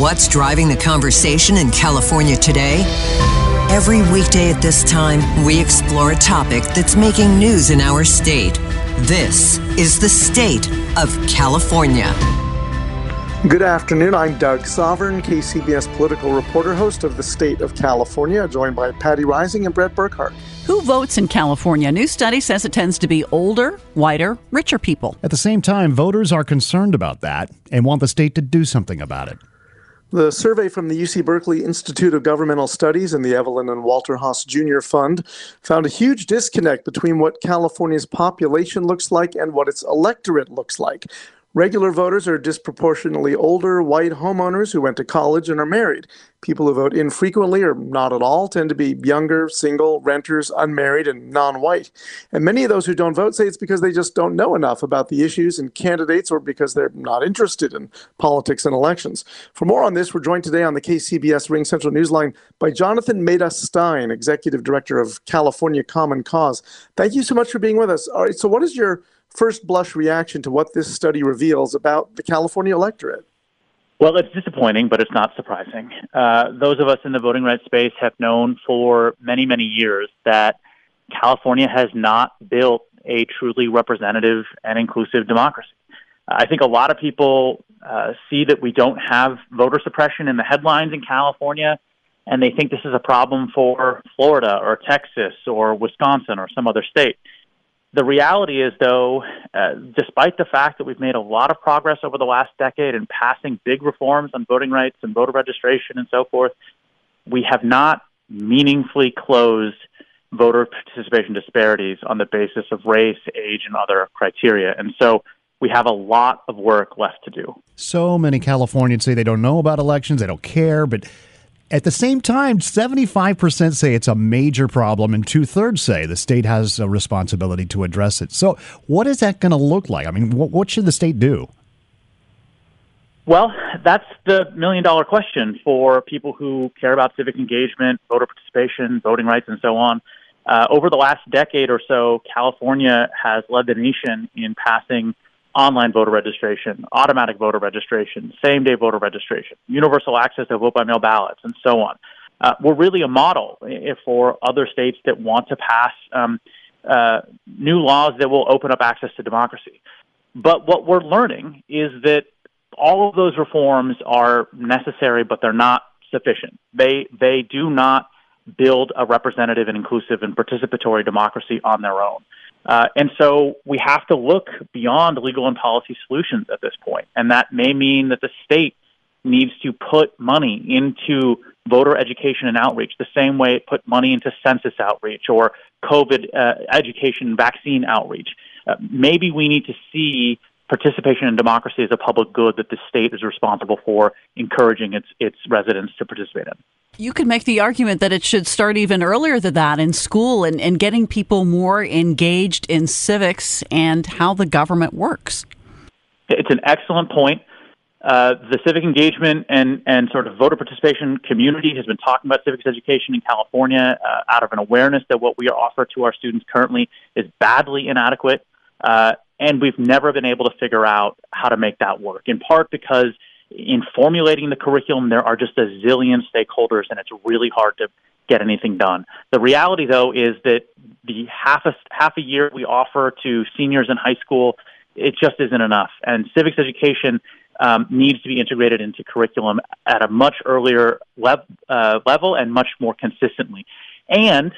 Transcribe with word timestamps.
What's 0.00 0.28
driving 0.28 0.66
the 0.66 0.78
conversation 0.78 1.58
in 1.58 1.70
California 1.70 2.34
today? 2.34 2.80
Every 3.68 4.00
weekday 4.10 4.50
at 4.50 4.62
this 4.62 4.82
time, 4.82 5.44
we 5.44 5.60
explore 5.60 6.12
a 6.12 6.16
topic 6.16 6.62
that's 6.74 6.96
making 6.96 7.38
news 7.38 7.68
in 7.68 7.82
our 7.82 8.02
state. 8.02 8.54
This 9.00 9.58
is 9.76 10.00
the 10.00 10.08
state 10.08 10.70
of 10.96 11.14
California. 11.28 12.14
Good 13.46 13.60
afternoon. 13.60 14.14
I'm 14.14 14.38
Doug 14.38 14.60
Sovern, 14.60 15.20
KCBS 15.20 15.94
political 15.98 16.32
reporter, 16.32 16.74
host 16.74 17.04
of 17.04 17.18
the 17.18 17.22
State 17.22 17.60
of 17.60 17.74
California, 17.74 18.48
joined 18.48 18.76
by 18.76 18.92
Patti 18.92 19.24
Reising 19.24 19.66
and 19.66 19.74
Bret 19.74 19.94
Burkhart. 19.94 20.32
Who 20.64 20.80
votes 20.80 21.18
in 21.18 21.28
California? 21.28 21.90
A 21.90 21.92
new 21.92 22.06
study 22.06 22.40
says 22.40 22.64
it 22.64 22.72
tends 22.72 22.98
to 23.00 23.06
be 23.06 23.22
older, 23.32 23.78
whiter, 23.92 24.38
richer 24.50 24.78
people. 24.78 25.18
At 25.22 25.30
the 25.30 25.36
same 25.36 25.60
time, 25.60 25.92
voters 25.92 26.32
are 26.32 26.42
concerned 26.42 26.94
about 26.94 27.20
that 27.20 27.50
and 27.70 27.84
want 27.84 28.00
the 28.00 28.08
state 28.08 28.34
to 28.36 28.40
do 28.40 28.64
something 28.64 29.02
about 29.02 29.28
it. 29.28 29.36
The 30.12 30.32
survey 30.32 30.68
from 30.68 30.88
the 30.88 31.00
UC 31.00 31.24
Berkeley 31.24 31.62
Institute 31.62 32.14
of 32.14 32.24
Governmental 32.24 32.66
Studies 32.66 33.14
and 33.14 33.24
the 33.24 33.36
Evelyn 33.36 33.68
and 33.68 33.84
Walter 33.84 34.16
Haas 34.16 34.44
Jr. 34.44 34.80
Fund 34.80 35.24
found 35.62 35.86
a 35.86 35.88
huge 35.88 36.26
disconnect 36.26 36.84
between 36.84 37.20
what 37.20 37.40
California's 37.40 38.06
population 38.06 38.82
looks 38.82 39.12
like 39.12 39.36
and 39.36 39.52
what 39.52 39.68
its 39.68 39.84
electorate 39.84 40.50
looks 40.50 40.80
like. 40.80 41.06
Regular 41.52 41.90
voters 41.90 42.28
are 42.28 42.38
disproportionately 42.38 43.34
older 43.34 43.82
white 43.82 44.12
homeowners 44.12 44.72
who 44.72 44.80
went 44.80 44.96
to 44.98 45.04
college 45.04 45.48
and 45.48 45.58
are 45.58 45.66
married. 45.66 46.06
People 46.42 46.68
who 46.68 46.74
vote 46.74 46.94
infrequently 46.94 47.64
or 47.64 47.74
not 47.74 48.12
at 48.12 48.22
all 48.22 48.46
tend 48.46 48.68
to 48.68 48.74
be 48.76 48.94
younger, 49.02 49.48
single, 49.48 50.00
renters, 50.00 50.52
unmarried, 50.56 51.08
and 51.08 51.30
non 51.30 51.60
white. 51.60 51.90
And 52.30 52.44
many 52.44 52.62
of 52.62 52.68
those 52.68 52.86
who 52.86 52.94
don't 52.94 53.14
vote 53.14 53.34
say 53.34 53.48
it's 53.48 53.56
because 53.56 53.80
they 53.80 53.90
just 53.90 54.14
don't 54.14 54.36
know 54.36 54.54
enough 54.54 54.84
about 54.84 55.08
the 55.08 55.24
issues 55.24 55.58
and 55.58 55.74
candidates 55.74 56.30
or 56.30 56.38
because 56.38 56.74
they're 56.74 56.92
not 56.94 57.24
interested 57.24 57.74
in 57.74 57.90
politics 58.18 58.64
and 58.64 58.72
elections. 58.72 59.24
For 59.52 59.64
more 59.64 59.82
on 59.82 59.94
this, 59.94 60.14
we're 60.14 60.20
joined 60.20 60.44
today 60.44 60.62
on 60.62 60.74
the 60.74 60.80
KCBS 60.80 61.48
RingCentral 61.50 61.90
Newsline 61.90 62.32
by 62.60 62.70
Jonathan 62.70 63.24
Mehta 63.24 63.50
Stein, 63.50 64.12
Executive 64.12 64.62
Director 64.62 65.00
of 65.00 65.24
California 65.24 65.82
Common 65.82 66.22
Cause. 66.22 66.62
Thank 66.96 67.14
you 67.14 67.24
so 67.24 67.34
much 67.34 67.50
for 67.50 67.58
being 67.58 67.76
with 67.76 67.90
us. 67.90 68.06
All 68.06 68.22
right, 68.22 68.36
so 68.36 68.48
what 68.48 68.62
is 68.62 68.76
your 68.76 69.02
first 69.34 69.66
blush 69.66 69.94
reaction 69.94 70.42
to 70.42 70.50
what 70.50 70.74
this 70.74 70.92
study 70.94 71.22
reveals 71.22 71.74
about 71.74 72.16
the 72.16 72.22
California 72.22 72.74
electorate? 72.74 73.24
Well, 74.00 74.16
it's 74.16 74.32
disappointing, 74.34 74.88
but 74.88 75.00
it's 75.00 75.10
not 75.12 75.32
surprising. 75.36 75.90
Uh, 76.14 76.52
those 76.58 76.80
of 76.80 76.88
us 76.88 76.98
in 77.04 77.12
the 77.12 77.18
voting 77.18 77.42
rights 77.42 77.64
space 77.66 77.92
have 78.00 78.14
known 78.18 78.58
for 78.66 79.14
many, 79.20 79.44
many 79.44 79.64
years 79.64 80.08
that 80.24 80.58
California 81.10 81.68
has 81.68 81.88
not 81.92 82.32
built 82.48 82.86
a 83.04 83.26
truly 83.38 83.68
representative 83.68 84.46
and 84.64 84.78
inclusive 84.78 85.28
democracy. 85.28 85.68
I 86.28 86.46
think 86.46 86.60
a 86.60 86.66
lot 86.66 86.90
of 86.90 86.98
people 86.98 87.64
uh, 87.86 88.12
see 88.30 88.44
that 88.44 88.62
we 88.62 88.72
don't 88.72 88.96
have 88.96 89.38
voter 89.50 89.80
suppression 89.82 90.28
in 90.28 90.36
the 90.36 90.44
headlines 90.44 90.92
in 90.92 91.02
California, 91.02 91.78
and 92.26 92.42
they 92.42 92.50
think 92.50 92.70
this 92.70 92.80
is 92.84 92.94
a 92.94 93.00
problem 93.00 93.50
for 93.54 94.02
Florida 94.16 94.58
or 94.62 94.78
Texas 94.88 95.34
or 95.46 95.74
Wisconsin 95.74 96.38
or 96.38 96.48
some 96.54 96.66
other 96.66 96.84
state. 96.88 97.16
The 97.92 98.04
reality 98.04 98.62
is, 98.62 98.72
though, 98.78 99.24
uh, 99.52 99.74
despite 99.96 100.36
the 100.36 100.44
fact 100.44 100.78
that 100.78 100.84
we've 100.84 101.00
made 101.00 101.16
a 101.16 101.20
lot 101.20 101.50
of 101.50 101.60
progress 101.60 101.98
over 102.04 102.18
the 102.18 102.24
last 102.24 102.50
decade 102.56 102.94
in 102.94 103.06
passing 103.06 103.58
big 103.64 103.82
reforms 103.82 104.30
on 104.32 104.46
voting 104.46 104.70
rights 104.70 104.96
and 105.02 105.12
voter 105.12 105.32
registration 105.32 105.98
and 105.98 106.06
so 106.08 106.24
forth, 106.24 106.52
we 107.26 107.44
have 107.48 107.64
not 107.64 108.02
meaningfully 108.28 109.12
closed 109.16 109.76
voter 110.32 110.66
participation 110.66 111.34
disparities 111.34 111.98
on 112.06 112.18
the 112.18 112.26
basis 112.26 112.64
of 112.70 112.84
race, 112.84 113.18
age, 113.34 113.62
and 113.66 113.74
other 113.74 114.08
criteria. 114.14 114.72
And 114.78 114.94
so 115.00 115.24
we 115.60 115.68
have 115.68 115.86
a 115.86 115.92
lot 115.92 116.44
of 116.48 116.56
work 116.56 116.96
left 116.96 117.24
to 117.24 117.30
do. 117.30 117.60
So 117.74 118.16
many 118.18 118.38
Californians 118.38 119.04
say 119.04 119.14
they 119.14 119.24
don't 119.24 119.42
know 119.42 119.58
about 119.58 119.80
elections, 119.80 120.20
they 120.20 120.28
don't 120.28 120.42
care, 120.42 120.86
but 120.86 121.10
at 121.70 121.84
the 121.84 121.90
same 121.90 122.20
time, 122.20 122.58
75% 122.58 123.74
say 123.74 123.94
it's 123.94 124.08
a 124.08 124.14
major 124.14 124.66
problem, 124.66 125.14
and 125.14 125.26
two 125.26 125.44
thirds 125.44 125.82
say 125.82 126.04
the 126.04 126.16
state 126.16 126.44
has 126.44 126.80
a 126.80 126.88
responsibility 126.88 127.64
to 127.66 127.84
address 127.84 128.20
it. 128.20 128.32
So, 128.32 128.58
what 128.86 129.06
is 129.06 129.20
that 129.20 129.40
going 129.40 129.50
to 129.50 129.56
look 129.56 129.88
like? 129.88 130.06
I 130.06 130.10
mean, 130.10 130.30
what, 130.30 130.50
what 130.50 130.70
should 130.70 130.84
the 130.84 130.92
state 130.92 131.18
do? 131.18 131.48
Well, 133.26 133.52
that's 133.84 134.06
the 134.26 134.50
million 134.56 134.82
dollar 134.82 135.04
question 135.04 135.60
for 135.62 136.02
people 136.02 136.32
who 136.32 136.72
care 136.80 136.92
about 136.92 137.14
civic 137.16 137.36
engagement, 137.36 138.00
voter 138.08 138.26
participation, 138.26 139.00
voting 139.00 139.26
rights, 139.26 139.46
and 139.48 139.58
so 139.62 139.76
on. 139.76 140.02
Uh, 140.46 140.66
over 140.70 140.90
the 140.90 140.96
last 140.96 141.28
decade 141.30 141.70
or 141.70 141.80
so, 141.86 142.22
California 142.34 143.08
has 143.22 143.44
led 143.48 143.66
the 143.66 143.74
nation 143.74 144.28
in 144.34 144.56
passing 144.56 145.14
online 145.54 145.92
voter 145.92 146.10
registration, 146.10 146.84
automatic 146.92 147.38
voter 147.38 147.58
registration, 147.58 148.32
same 148.44 148.64
day 148.64 148.74
voter 148.74 148.98
registration, 148.98 149.56
universal 149.66 150.16
access 150.16 150.46
to 150.48 150.58
vote 150.58 150.74
by 150.74 150.84
mail 150.84 150.98
ballots, 150.98 151.40
and 151.44 151.54
so 151.64 151.80
on. 151.80 151.96
Uh, 152.40 152.54
we're 152.62 152.74
really 152.74 153.02
a 153.02 153.08
model 153.08 153.58
for 154.04 154.38
other 154.42 154.66
states 154.72 154.96
that 155.04 155.20
want 155.20 155.48
to 155.48 155.56
pass 155.56 155.92
um, 156.12 156.40
uh, 156.88 157.20
new 157.46 157.78
laws 157.78 158.12
that 158.18 158.30
will 158.30 158.46
open 158.50 158.70
up 158.70 158.78
access 158.80 159.10
to 159.16 159.22
democracy. 159.22 159.80
But 160.34 160.66
what 160.66 160.86
we're 160.86 161.02
learning 161.02 161.62
is 161.68 161.90
that 162.04 162.24
all 162.78 163.08
of 163.08 163.14
those 163.14 163.36
reforms 163.36 163.96
are 164.06 164.48
necessary, 164.54 165.24
but 165.24 165.40
they're 165.42 165.52
not 165.52 165.82
sufficient. 166.10 166.58
They 166.72 167.06
they 167.18 167.42
do 167.48 167.68
not 167.68 168.08
build 168.56 168.92
a 168.96 169.04
representative 169.04 169.68
and 169.68 169.76
inclusive 169.76 170.22
and 170.22 170.34
participatory 170.34 171.04
democracy 171.04 171.60
on 171.62 171.82
their 171.82 172.00
own. 172.00 172.24
Uh, 172.66 172.86
and 172.94 173.10
so 173.18 173.54
we 173.64 173.78
have 173.84 174.06
to 174.06 174.16
look 174.16 174.48
beyond 174.72 175.18
legal 175.18 175.48
and 175.48 175.56
policy 175.56 175.96
solutions 176.06 176.46
at 176.52 176.60
this 176.60 176.74
point. 176.84 177.06
And 177.16 177.30
that 177.30 177.52
may 177.52 177.72
mean 177.72 178.10
that 178.10 178.20
the 178.20 178.30
state 178.44 178.74
needs 179.24 179.52
to 179.62 179.72
put 179.72 180.18
money 180.18 180.64
into 180.68 181.36
voter 181.68 181.96
education 181.96 182.48
and 182.48 182.56
outreach 182.56 182.92
the 182.98 183.06
same 183.14 183.38
way 183.38 183.56
it 183.56 183.66
put 183.66 183.86
money 183.86 184.12
into 184.12 184.32
census 184.44 184.74
outreach 184.78 185.24
or 185.28 185.52
COVID 185.84 186.34
uh, 186.34 186.54
education 186.72 187.36
vaccine 187.36 187.84
outreach. 187.84 188.30
Uh, 188.66 188.76
maybe 188.90 189.30
we 189.30 189.48
need 189.48 189.66
to 189.66 189.74
see 189.92 190.38
participation 190.68 191.26
in 191.28 191.36
democracy 191.36 191.82
as 191.82 191.90
a 191.90 191.96
public 191.96 192.32
good 192.32 192.56
that 192.56 192.70
the 192.70 192.78
state 192.88 193.12
is 193.12 193.22
responsible 193.22 193.78
for 193.84 194.12
encouraging 194.36 194.94
its, 194.94 195.06
its 195.18 195.36
residents 195.48 195.92
to 195.98 196.06
participate 196.06 196.46
in. 196.46 196.54
You 197.00 197.14
could 197.14 197.26
make 197.26 197.44
the 197.44 197.60
argument 197.60 198.02
that 198.02 198.12
it 198.12 198.22
should 198.22 198.46
start 198.46 198.76
even 198.76 199.02
earlier 199.02 199.40
than 199.40 199.54
that 199.54 199.80
in 199.80 199.94
school 199.94 200.44
and, 200.44 200.60
and 200.60 200.78
getting 200.78 201.06
people 201.06 201.46
more 201.46 201.82
engaged 201.82 202.66
in 202.68 202.86
civics 202.86 203.64
and 203.70 204.04
how 204.04 204.34
the 204.34 204.44
government 204.44 204.92
works. 204.92 205.46
It's 206.28 206.50
an 206.50 206.60
excellent 206.62 207.10
point. 207.10 207.40
Uh, 208.02 208.34
the 208.50 208.58
civic 208.66 208.84
engagement 208.84 209.46
and, 209.48 209.80
and 209.86 210.10
sort 210.12 210.26
of 210.26 210.36
voter 210.36 210.56
participation 210.56 211.16
community 211.16 211.72
has 211.74 211.86
been 211.86 211.96
talking 211.96 212.30
about 212.30 212.44
civics 212.44 212.64
education 212.66 213.14
in 213.14 213.22
California 213.22 213.98
uh, 214.06 214.20
out 214.28 214.42
of 214.42 214.52
an 214.52 214.58
awareness 214.58 215.02
that 215.08 215.22
what 215.22 215.38
we 215.38 215.48
offer 215.48 215.86
to 215.94 216.04
our 216.04 216.12
students 216.12 216.44
currently 216.52 216.90
is 217.16 217.24
badly 217.38 217.88
inadequate. 217.88 218.46
Uh, 218.84 219.12
and 219.38 219.62
we've 219.62 219.78
never 219.78 220.12
been 220.12 220.26
able 220.26 220.44
to 220.44 220.54
figure 220.58 220.84
out 220.84 221.16
how 221.30 221.48
to 221.48 221.56
make 221.56 221.78
that 221.78 221.98
work, 221.98 222.24
in 222.26 222.40
part 222.40 222.70
because 222.70 223.14
in 223.50 223.82
formulating 223.94 224.50
the 224.50 224.56
curriculum, 224.56 225.08
there 225.08 225.24
are 225.24 225.36
just 225.36 225.58
a 225.58 225.66
zillion 225.84 226.20
stakeholders, 226.34 226.84
and 226.90 226.98
it's 226.98 227.10
really 227.24 227.50
hard 227.54 227.76
to 227.78 227.88
get 228.28 228.40
anything 228.40 228.78
done. 228.78 229.04
The 229.32 229.40
reality, 229.40 229.86
though, 229.86 230.12
is 230.12 230.36
that 230.44 230.62
the 231.04 231.26
half 231.26 231.62
a 231.66 231.74
half 231.90 232.14
a 232.16 232.20
year 232.20 232.50
we 232.54 232.64
offer 232.64 233.12
to 233.22 233.44
seniors 233.56 233.88
in 233.90 233.96
high 233.96 234.16
school, 234.20 234.56
it 234.94 235.14
just 235.20 235.34
isn't 235.40 235.60
enough. 235.60 235.90
And 236.04 236.26
civics 236.36 236.58
education 236.58 237.20
um, 237.58 237.86
needs 237.90 238.22
to 238.22 238.28
be 238.28 238.40
integrated 238.40 238.80
into 238.80 239.04
curriculum 239.04 239.60
at 239.84 240.02
a 240.02 240.08
much 240.08 240.36
earlier 240.44 241.00
lev- 241.16 241.44
uh, 241.68 242.00
level 242.06 242.34
and 242.34 242.52
much 242.52 242.68
more 242.80 242.94
consistently. 242.94 243.66
And 244.08 244.52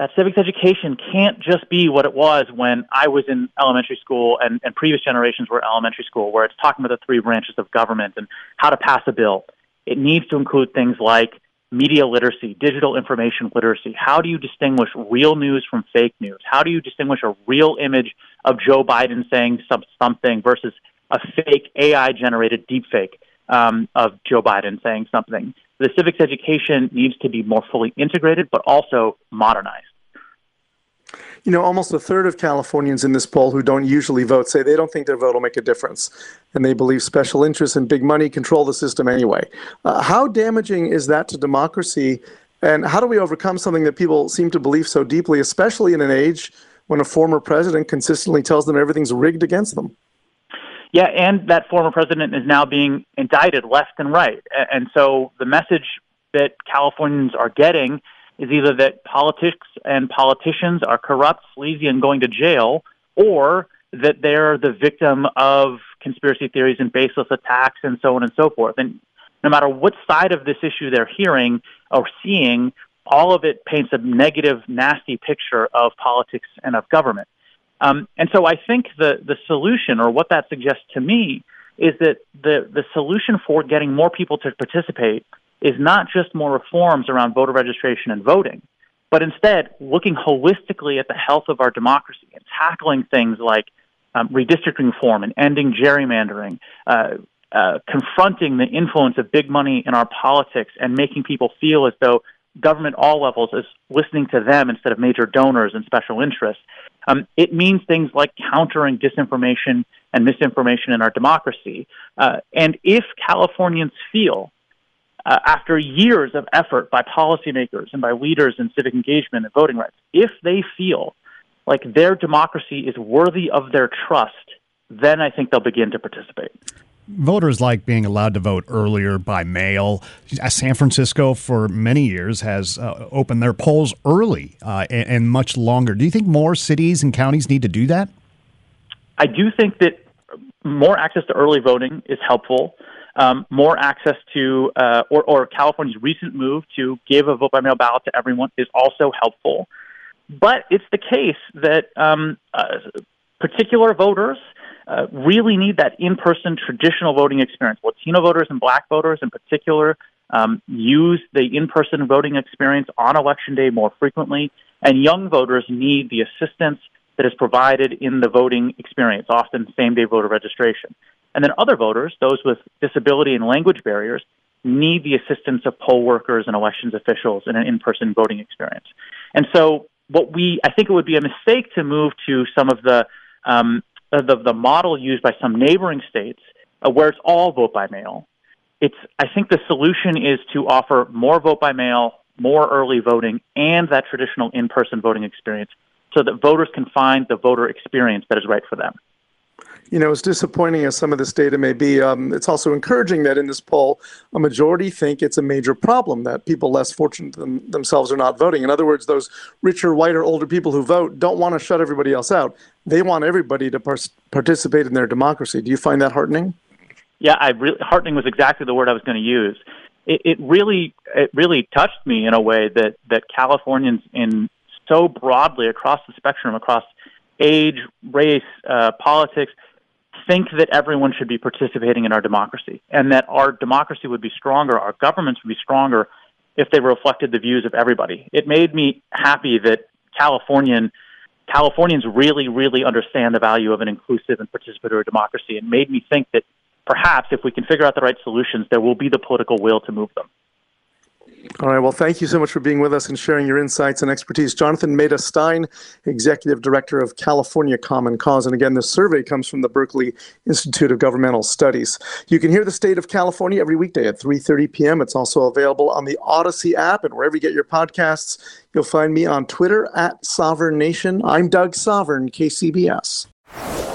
that 0.00 0.08
civics 0.16 0.38
education 0.38 0.96
can't 1.12 1.38
just 1.40 1.68
be 1.68 1.90
what 1.90 2.06
it 2.06 2.14
was 2.14 2.46
when 2.54 2.86
I 2.90 3.08
was 3.08 3.24
in 3.28 3.50
elementary 3.60 3.98
school 4.00 4.38
and, 4.40 4.58
and 4.64 4.74
previous 4.74 5.02
generations 5.04 5.50
were 5.50 5.62
elementary 5.62 6.06
school, 6.06 6.32
where 6.32 6.46
it's 6.46 6.54
talking 6.62 6.86
about 6.86 6.98
the 6.98 7.04
three 7.04 7.20
branches 7.20 7.54
of 7.58 7.70
government 7.70 8.14
and 8.16 8.26
how 8.56 8.70
to 8.70 8.78
pass 8.78 9.02
a 9.06 9.12
bill. 9.12 9.44
It 9.84 9.98
needs 9.98 10.26
to 10.28 10.36
include 10.36 10.72
things 10.72 10.96
like 10.98 11.32
media 11.70 12.06
literacy, 12.06 12.56
digital 12.58 12.96
information 12.96 13.52
literacy. 13.54 13.94
How 13.94 14.22
do 14.22 14.30
you 14.30 14.38
distinguish 14.38 14.88
real 14.96 15.36
news 15.36 15.66
from 15.70 15.84
fake 15.92 16.14
news? 16.18 16.38
How 16.50 16.62
do 16.62 16.70
you 16.70 16.80
distinguish 16.80 17.20
a 17.22 17.36
real 17.46 17.76
image 17.78 18.16
of 18.46 18.56
Joe 18.58 18.82
Biden 18.82 19.28
saying 19.30 19.58
some, 19.70 19.82
something 20.02 20.40
versus 20.40 20.72
a 21.10 21.18
fake 21.36 21.70
AI 21.76 22.12
generated 22.12 22.66
deepfake 22.66 23.18
um, 23.50 23.86
of 23.94 24.12
Joe 24.26 24.40
Biden 24.40 24.82
saying 24.82 25.08
something. 25.12 25.52
The 25.78 25.90
civics 25.94 26.20
education 26.20 26.88
needs 26.90 27.18
to 27.18 27.28
be 27.28 27.42
more 27.42 27.64
fully 27.70 27.92
integrated, 27.98 28.48
but 28.50 28.62
also 28.66 29.18
modernized. 29.30 29.89
You 31.44 31.52
know, 31.52 31.62
almost 31.62 31.92
a 31.92 31.98
third 31.98 32.26
of 32.26 32.36
Californians 32.36 33.04
in 33.04 33.12
this 33.12 33.26
poll 33.26 33.50
who 33.50 33.62
don't 33.62 33.84
usually 33.84 34.24
vote 34.24 34.48
say 34.48 34.62
they 34.62 34.76
don't 34.76 34.92
think 34.92 35.06
their 35.06 35.16
vote 35.16 35.34
will 35.34 35.40
make 35.40 35.56
a 35.56 35.62
difference. 35.62 36.10
And 36.54 36.64
they 36.64 36.74
believe 36.74 37.02
special 37.02 37.44
interests 37.44 37.76
and 37.76 37.88
big 37.88 38.02
money 38.02 38.28
control 38.28 38.64
the 38.64 38.74
system 38.74 39.08
anyway. 39.08 39.48
Uh, 39.84 40.02
how 40.02 40.28
damaging 40.28 40.86
is 40.86 41.06
that 41.06 41.28
to 41.28 41.38
democracy? 41.38 42.20
And 42.62 42.84
how 42.84 43.00
do 43.00 43.06
we 43.06 43.18
overcome 43.18 43.56
something 43.56 43.84
that 43.84 43.96
people 43.96 44.28
seem 44.28 44.50
to 44.50 44.60
believe 44.60 44.86
so 44.86 45.02
deeply, 45.02 45.40
especially 45.40 45.94
in 45.94 46.00
an 46.00 46.10
age 46.10 46.52
when 46.88 47.00
a 47.00 47.04
former 47.04 47.40
president 47.40 47.88
consistently 47.88 48.42
tells 48.42 48.66
them 48.66 48.76
everything's 48.76 49.12
rigged 49.12 49.42
against 49.42 49.74
them? 49.74 49.96
Yeah, 50.92 51.06
and 51.06 51.48
that 51.48 51.68
former 51.68 51.92
president 51.92 52.34
is 52.34 52.44
now 52.44 52.64
being 52.64 53.04
indicted 53.16 53.64
left 53.64 53.92
and 53.98 54.12
right. 54.12 54.42
And 54.72 54.88
so 54.92 55.32
the 55.38 55.46
message 55.46 56.00
that 56.32 56.56
Californians 56.70 57.34
are 57.34 57.48
getting 57.48 58.00
is 58.40 58.50
either 58.50 58.74
that 58.74 59.04
politics 59.04 59.66
and 59.84 60.08
politicians 60.08 60.80
are 60.82 60.98
corrupt, 60.98 61.44
sleazy, 61.54 61.86
and 61.86 62.00
going 62.00 62.20
to 62.20 62.28
jail, 62.28 62.82
or 63.14 63.68
that 63.92 64.22
they're 64.22 64.56
the 64.56 64.72
victim 64.72 65.26
of 65.36 65.78
conspiracy 66.00 66.48
theories 66.48 66.78
and 66.78 66.90
baseless 66.90 67.26
attacks 67.30 67.80
and 67.82 67.98
so 68.00 68.16
on 68.16 68.22
and 68.22 68.32
so 68.34 68.48
forth. 68.48 68.76
And 68.78 68.98
no 69.44 69.50
matter 69.50 69.68
what 69.68 69.92
side 70.10 70.32
of 70.32 70.44
this 70.44 70.56
issue 70.62 70.88
they're 70.90 71.10
hearing 71.18 71.60
or 71.90 72.08
seeing, 72.22 72.72
all 73.04 73.34
of 73.34 73.44
it 73.44 73.64
paints 73.66 73.90
a 73.92 73.98
negative, 73.98 74.62
nasty 74.68 75.18
picture 75.18 75.68
of 75.74 75.92
politics 76.02 76.48
and 76.62 76.74
of 76.74 76.88
government. 76.88 77.28
Um, 77.80 78.08
and 78.16 78.30
so 78.32 78.46
I 78.46 78.54
think 78.66 78.86
the, 78.96 79.20
the 79.22 79.36
solution, 79.46 80.00
or 80.00 80.10
what 80.10 80.28
that 80.30 80.48
suggests 80.48 80.84
to 80.94 81.00
me, 81.00 81.42
is 81.76 81.94
that 82.00 82.18
the, 82.42 82.68
the 82.72 82.84
solution 82.94 83.38
for 83.46 83.62
getting 83.64 83.94
more 83.94 84.10
people 84.10 84.38
to 84.38 84.52
participate 84.52 85.26
is 85.60 85.74
not 85.78 86.06
just 86.12 86.34
more 86.34 86.52
reforms 86.52 87.08
around 87.08 87.34
voter 87.34 87.52
registration 87.52 88.12
and 88.12 88.22
voting, 88.22 88.62
but 89.10 89.22
instead 89.22 89.70
looking 89.80 90.14
holistically 90.14 90.98
at 90.98 91.08
the 91.08 91.14
health 91.14 91.44
of 91.48 91.60
our 91.60 91.70
democracy 91.70 92.28
and 92.32 92.42
tackling 92.58 93.04
things 93.10 93.38
like 93.38 93.66
um, 94.14 94.28
redistricting 94.28 94.92
reform 94.92 95.22
and 95.22 95.34
ending 95.36 95.74
gerrymandering, 95.74 96.58
uh, 96.86 97.16
uh, 97.52 97.78
confronting 97.88 98.56
the 98.56 98.64
influence 98.64 99.18
of 99.18 99.30
big 99.30 99.50
money 99.50 99.82
in 99.84 99.94
our 99.94 100.08
politics 100.22 100.72
and 100.78 100.94
making 100.94 101.24
people 101.24 101.52
feel 101.60 101.86
as 101.86 101.92
though 102.00 102.22
government 102.58 102.94
all 102.96 103.22
levels 103.22 103.50
is 103.52 103.64
listening 103.90 104.26
to 104.26 104.40
them 104.40 104.70
instead 104.70 104.92
of 104.92 104.98
major 104.98 105.26
donors 105.26 105.72
and 105.74 105.84
special 105.84 106.20
interests. 106.20 106.62
Um, 107.06 107.26
it 107.36 107.52
means 107.52 107.80
things 107.86 108.10
like 108.14 108.32
countering 108.52 108.98
disinformation 108.98 109.84
and 110.12 110.24
misinformation 110.24 110.92
in 110.92 111.02
our 111.02 111.10
democracy. 111.10 111.86
Uh, 112.18 112.38
and 112.52 112.78
if 112.82 113.04
Californians 113.26 113.92
feel, 114.12 114.52
uh, 115.26 115.38
after 115.44 115.78
years 115.78 116.32
of 116.34 116.46
effort 116.52 116.90
by 116.90 117.02
policymakers 117.02 117.88
and 117.92 118.00
by 118.02 118.12
leaders 118.12 118.54
in 118.58 118.70
civic 118.76 118.94
engagement 118.94 119.44
and 119.44 119.52
voting 119.52 119.76
rights, 119.76 119.96
if 120.12 120.30
they 120.42 120.62
feel 120.76 121.14
like 121.66 121.82
their 121.94 122.14
democracy 122.14 122.80
is 122.80 122.96
worthy 122.96 123.50
of 123.50 123.72
their 123.72 123.90
trust, 124.08 124.34
then 124.88 125.20
I 125.20 125.30
think 125.30 125.50
they'll 125.50 125.60
begin 125.60 125.90
to 125.92 125.98
participate 125.98 126.52
voters 127.10 127.60
like 127.60 127.84
being 127.84 128.06
allowed 128.06 128.34
to 128.34 128.40
vote 128.40 128.64
earlier 128.68 129.18
by 129.18 129.44
mail. 129.44 130.02
Uh, 130.40 130.48
San 130.48 130.74
Francisco, 130.74 131.34
for 131.34 131.68
many 131.68 132.06
years, 132.06 132.40
has 132.42 132.78
uh, 132.78 133.08
opened 133.10 133.42
their 133.42 133.52
polls 133.52 133.94
early 134.04 134.56
uh, 134.62 134.86
and, 134.90 135.08
and, 135.08 135.30
much 135.30 135.56
longer. 135.56 135.94
Do 135.94 136.04
you 136.04 136.10
think 136.10 136.26
more 136.26 136.54
cities 136.54 137.02
and 137.02 137.12
counties 137.12 137.48
need 137.48 137.62
to 137.62 137.68
do 137.68 137.86
that? 137.88 138.08
I 139.18 139.26
do 139.26 139.50
think 139.56 139.78
that 139.78 139.98
more 140.64 140.98
access 140.98 141.24
to 141.26 141.34
early 141.34 141.60
voting 141.60 142.02
is 142.06 142.18
helpful. 142.26 142.76
Um, 143.16 143.44
more 143.50 143.76
access 143.76 144.16
to, 144.34 144.70
uh, 144.76 145.02
or, 145.10 145.24
or, 145.24 145.46
California's 145.46 146.00
recent 146.00 146.32
move 146.32 146.62
to 146.76 146.96
give 147.08 147.26
a 147.26 147.34
vote 147.34 147.50
by 147.50 147.60
mail 147.60 147.74
ballot 147.74 148.04
to 148.04 148.16
everyone 148.16 148.52
is 148.56 148.68
also 148.72 149.10
helpful. 149.20 149.66
But 150.28 150.64
it's 150.70 150.84
the 150.92 150.98
case 150.98 151.40
that 151.54 151.86
um, 151.96 152.38
uh, 152.54 152.78
particular 153.40 153.94
voters 153.94 154.38
uh, 154.86 155.06
really 155.12 155.56
need 155.56 155.78
that 155.78 155.96
in-person 155.98 156.56
traditional 156.64 157.14
voting 157.14 157.40
experience. 157.40 157.80
Latino 157.82 158.20
voters 158.20 158.46
and 158.48 158.60
Black 158.60 158.88
voters, 158.88 159.18
in 159.22 159.30
particular, 159.30 159.96
um, 160.30 160.62
use 160.66 161.20
the 161.32 161.56
in-person 161.56 162.06
voting 162.06 162.36
experience 162.36 162.88
on 162.96 163.16
election 163.16 163.54
day 163.54 163.70
more 163.70 163.92
frequently, 163.98 164.52
and 164.82 165.02
young 165.02 165.28
voters 165.28 165.64
need 165.68 166.10
the 166.10 166.22
assistance 166.22 166.78
that 167.16 167.26
is 167.26 167.32
provided 167.36 167.92
in 168.00 168.20
the 168.20 168.28
voting 168.28 168.74
experience, 168.78 169.26
often 169.28 169.72
same-day 169.76 170.04
voter 170.04 170.28
registration. 170.28 170.94
And 171.34 171.44
then 171.44 171.52
other 171.58 171.76
voters, 171.76 172.14
those 172.20 172.38
with 172.44 172.58
disability 172.80 173.34
and 173.34 173.46
language 173.46 173.82
barriers, 173.84 174.22
need 174.64 175.04
the 175.04 175.14
assistance 175.14 175.62
of 175.64 175.78
poll 175.78 176.02
workers 176.02 176.44
and 176.46 176.54
elections 176.54 176.94
officials 176.94 177.44
in 177.46 177.56
an 177.56 177.66
in-person 177.66 178.14
voting 178.14 178.40
experience. 178.40 178.86
And 179.34 179.46
so, 179.54 179.86
what 180.08 180.32
we 180.34 180.60
I 180.64 180.72
think 180.72 180.90
it 180.90 180.92
would 180.92 181.06
be 181.06 181.16
a 181.16 181.20
mistake 181.20 181.72
to 181.74 181.84
move 181.84 182.12
to 182.26 182.44
some 182.56 182.68
of 182.68 182.82
the 182.82 183.06
um, 183.44 183.82
the, 184.10 184.36
the 184.44 184.52
model 184.52 184.98
used 184.98 185.22
by 185.22 185.32
some 185.40 185.54
neighboring 185.58 186.02
states 186.10 186.40
uh, 186.82 186.90
where 186.90 187.08
it's 187.08 187.18
all 187.24 187.52
vote 187.52 187.72
by 187.72 187.86
mail. 187.90 188.26
It's, 188.80 188.96
I 189.18 189.26
think 189.32 189.50
the 189.50 189.60
solution 189.68 190.16
is 190.16 190.40
to 190.52 190.66
offer 190.66 191.06
more 191.12 191.38
vote 191.38 191.60
by 191.60 191.72
mail, 191.72 192.14
more 192.38 192.66
early 192.68 192.98
voting, 192.98 193.40
and 193.54 193.88
that 193.90 194.04
traditional 194.10 194.50
in 194.50 194.68
person 194.68 195.00
voting 195.00 195.22
experience 195.22 195.70
so 196.16 196.24
that 196.24 196.40
voters 196.42 196.68
can 196.74 196.86
find 196.86 197.26
the 197.28 197.36
voter 197.36 197.68
experience 197.68 198.24
that 198.30 198.38
is 198.38 198.44
right 198.48 198.62
for 198.68 198.74
them 198.74 198.94
you 199.90 199.98
know, 199.98 200.10
as 200.10 200.22
disappointing 200.22 200.84
as 200.84 200.96
some 200.96 201.12
of 201.12 201.18
this 201.18 201.32
data 201.32 201.58
may 201.58 201.72
be, 201.72 202.00
um, 202.00 202.32
it's 202.32 202.48
also 202.48 202.72
encouraging 202.72 203.24
that 203.24 203.36
in 203.36 203.46
this 203.46 203.60
poll, 203.60 204.00
a 204.34 204.38
majority 204.38 204.88
think 204.88 205.20
it's 205.20 205.36
a 205.36 205.42
major 205.42 205.74
problem 205.74 206.22
that 206.24 206.46
people 206.46 206.70
less 206.70 206.92
fortunate 206.92 207.34
than 207.34 207.68
themselves 207.70 208.12
are 208.12 208.16
not 208.16 208.38
voting. 208.38 208.62
In 208.62 208.70
other 208.70 208.86
words, 208.86 209.06
those 209.06 209.28
richer, 209.62 209.92
whiter, 209.94 210.22
older 210.22 210.46
people 210.46 210.70
who 210.70 210.84
vote 210.84 211.18
don't 211.18 211.38
want 211.38 211.54
to 211.54 211.58
shut 211.58 211.80
everybody 211.80 212.12
else 212.12 212.30
out. 212.30 212.56
They 212.86 213.02
want 213.02 213.24
everybody 213.24 213.70
to 213.70 213.80
par- 213.80 213.98
participate 214.30 214.86
in 214.86 214.94
their 214.94 215.08
democracy. 215.08 215.60
Do 215.60 215.70
you 215.70 215.76
find 215.76 216.00
that 216.02 216.12
heartening? 216.12 216.54
Yeah, 217.18 217.36
I 217.38 217.50
really, 217.50 217.78
heartening 217.80 218.14
was 218.14 218.26
exactly 218.26 218.66
the 218.66 218.74
word 218.74 218.88
I 218.88 218.92
was 218.92 219.02
going 219.02 219.16
to 219.16 219.22
use. 219.22 219.58
It, 220.06 220.22
it 220.24 220.38
really, 220.40 220.94
it 221.14 221.30
really 221.34 221.68
touched 221.74 222.06
me 222.06 222.26
in 222.26 222.32
a 222.32 222.40
way 222.40 222.70
that 222.74 222.96
that 223.10 223.24
Californians 223.34 224.00
in 224.12 224.48
so 224.88 225.08
broadly 225.08 225.68
across 225.68 226.00
the 226.06 226.14
spectrum, 226.16 226.54
across 226.54 226.84
age, 227.38 227.76
race, 228.10 228.42
uh, 228.68 228.92
politics, 228.92 229.52
think 230.26 230.48
that 230.56 230.68
everyone 230.72 231.12
should 231.16 231.28
be 231.28 231.38
participating 231.38 232.04
in 232.04 232.12
our 232.12 232.20
democracy 232.20 232.82
and 232.90 233.12
that 233.12 233.26
our 233.28 233.52
democracy 233.52 234.08
would 234.08 234.20
be 234.20 234.30
stronger, 234.36 234.78
our 234.78 234.94
governments 235.00 235.40
would 235.42 235.48
be 235.48 235.58
stronger 235.62 236.08
if 236.56 236.70
they 236.70 236.80
reflected 236.80 237.32
the 237.32 237.38
views 237.38 237.64
of 237.64 237.74
everybody. 237.74 238.28
It 238.32 238.46
made 238.46 238.74
me 238.74 239.02
happy 239.12 239.58
that 239.64 239.88
Californian 240.16 240.92
Californians 241.52 242.04
really, 242.06 242.48
really 242.48 242.84
understand 242.84 243.34
the 243.34 243.40
value 243.40 243.72
of 243.72 243.80
an 243.80 243.88
inclusive 243.88 244.38
and 244.38 244.48
participatory 244.52 245.04
democracy 245.04 245.58
and 245.58 245.68
made 245.68 245.90
me 245.90 246.04
think 246.08 246.28
that 246.32 246.44
perhaps 246.86 247.28
if 247.32 247.40
we 247.42 247.50
can 247.50 247.64
figure 247.64 247.84
out 247.84 247.94
the 247.94 248.00
right 248.00 248.16
solutions, 248.22 248.66
there 248.70 248.80
will 248.80 248.94
be 248.94 249.08
the 249.08 249.18
political 249.18 249.56
will 249.58 249.80
to 249.80 249.92
move 249.92 250.10
them. 250.14 250.28
All 251.60 251.68
right. 251.68 251.78
Well, 251.78 251.92
thank 251.92 252.20
you 252.20 252.26
so 252.26 252.38
much 252.38 252.50
for 252.50 252.60
being 252.60 252.80
with 252.80 252.92
us 252.92 253.08
and 253.08 253.18
sharing 253.18 253.46
your 253.46 253.58
insights 253.58 254.02
and 254.02 254.10
expertise. 254.10 254.54
Jonathan 254.54 254.96
Mehta 254.96 255.18
Stein, 255.18 255.66
Executive 256.06 256.62
Director 256.62 256.98
of 256.98 257.16
California 257.16 257.78
Common 257.78 258.18
Cause. 258.18 258.46
And 258.46 258.54
again, 258.54 258.74
this 258.74 258.90
survey 258.90 259.22
comes 259.22 259.48
from 259.48 259.62
the 259.62 259.68
Berkeley 259.68 260.12
Institute 260.46 260.92
of 260.92 260.98
Governmental 260.98 261.42
Studies. 261.42 261.98
You 262.28 262.38
can 262.38 262.50
hear 262.50 262.64
the 262.64 262.70
state 262.70 262.98
of 262.98 263.08
California 263.08 263.60
every 263.60 263.76
weekday 263.76 264.06
at 264.06 264.18
3.30 264.18 264.72
p.m. 264.72 265.00
It's 265.00 265.14
also 265.14 265.42
available 265.42 265.90
on 265.90 266.04
the 266.04 266.18
Odyssey 266.22 266.76
app 266.76 267.04
and 267.04 267.14
wherever 267.14 267.36
you 267.36 267.40
get 267.40 267.52
your 267.52 267.64
podcasts. 267.64 268.38
You'll 268.74 268.84
find 268.84 269.12
me 269.12 269.26
on 269.26 269.46
Twitter 269.46 269.88
at 269.94 270.24
Sovern 270.24 270.76
Nation. 270.76 271.20
I'm 271.24 271.48
Doug 271.48 271.74
Sovern, 271.74 272.30
KCBS. 272.30 273.26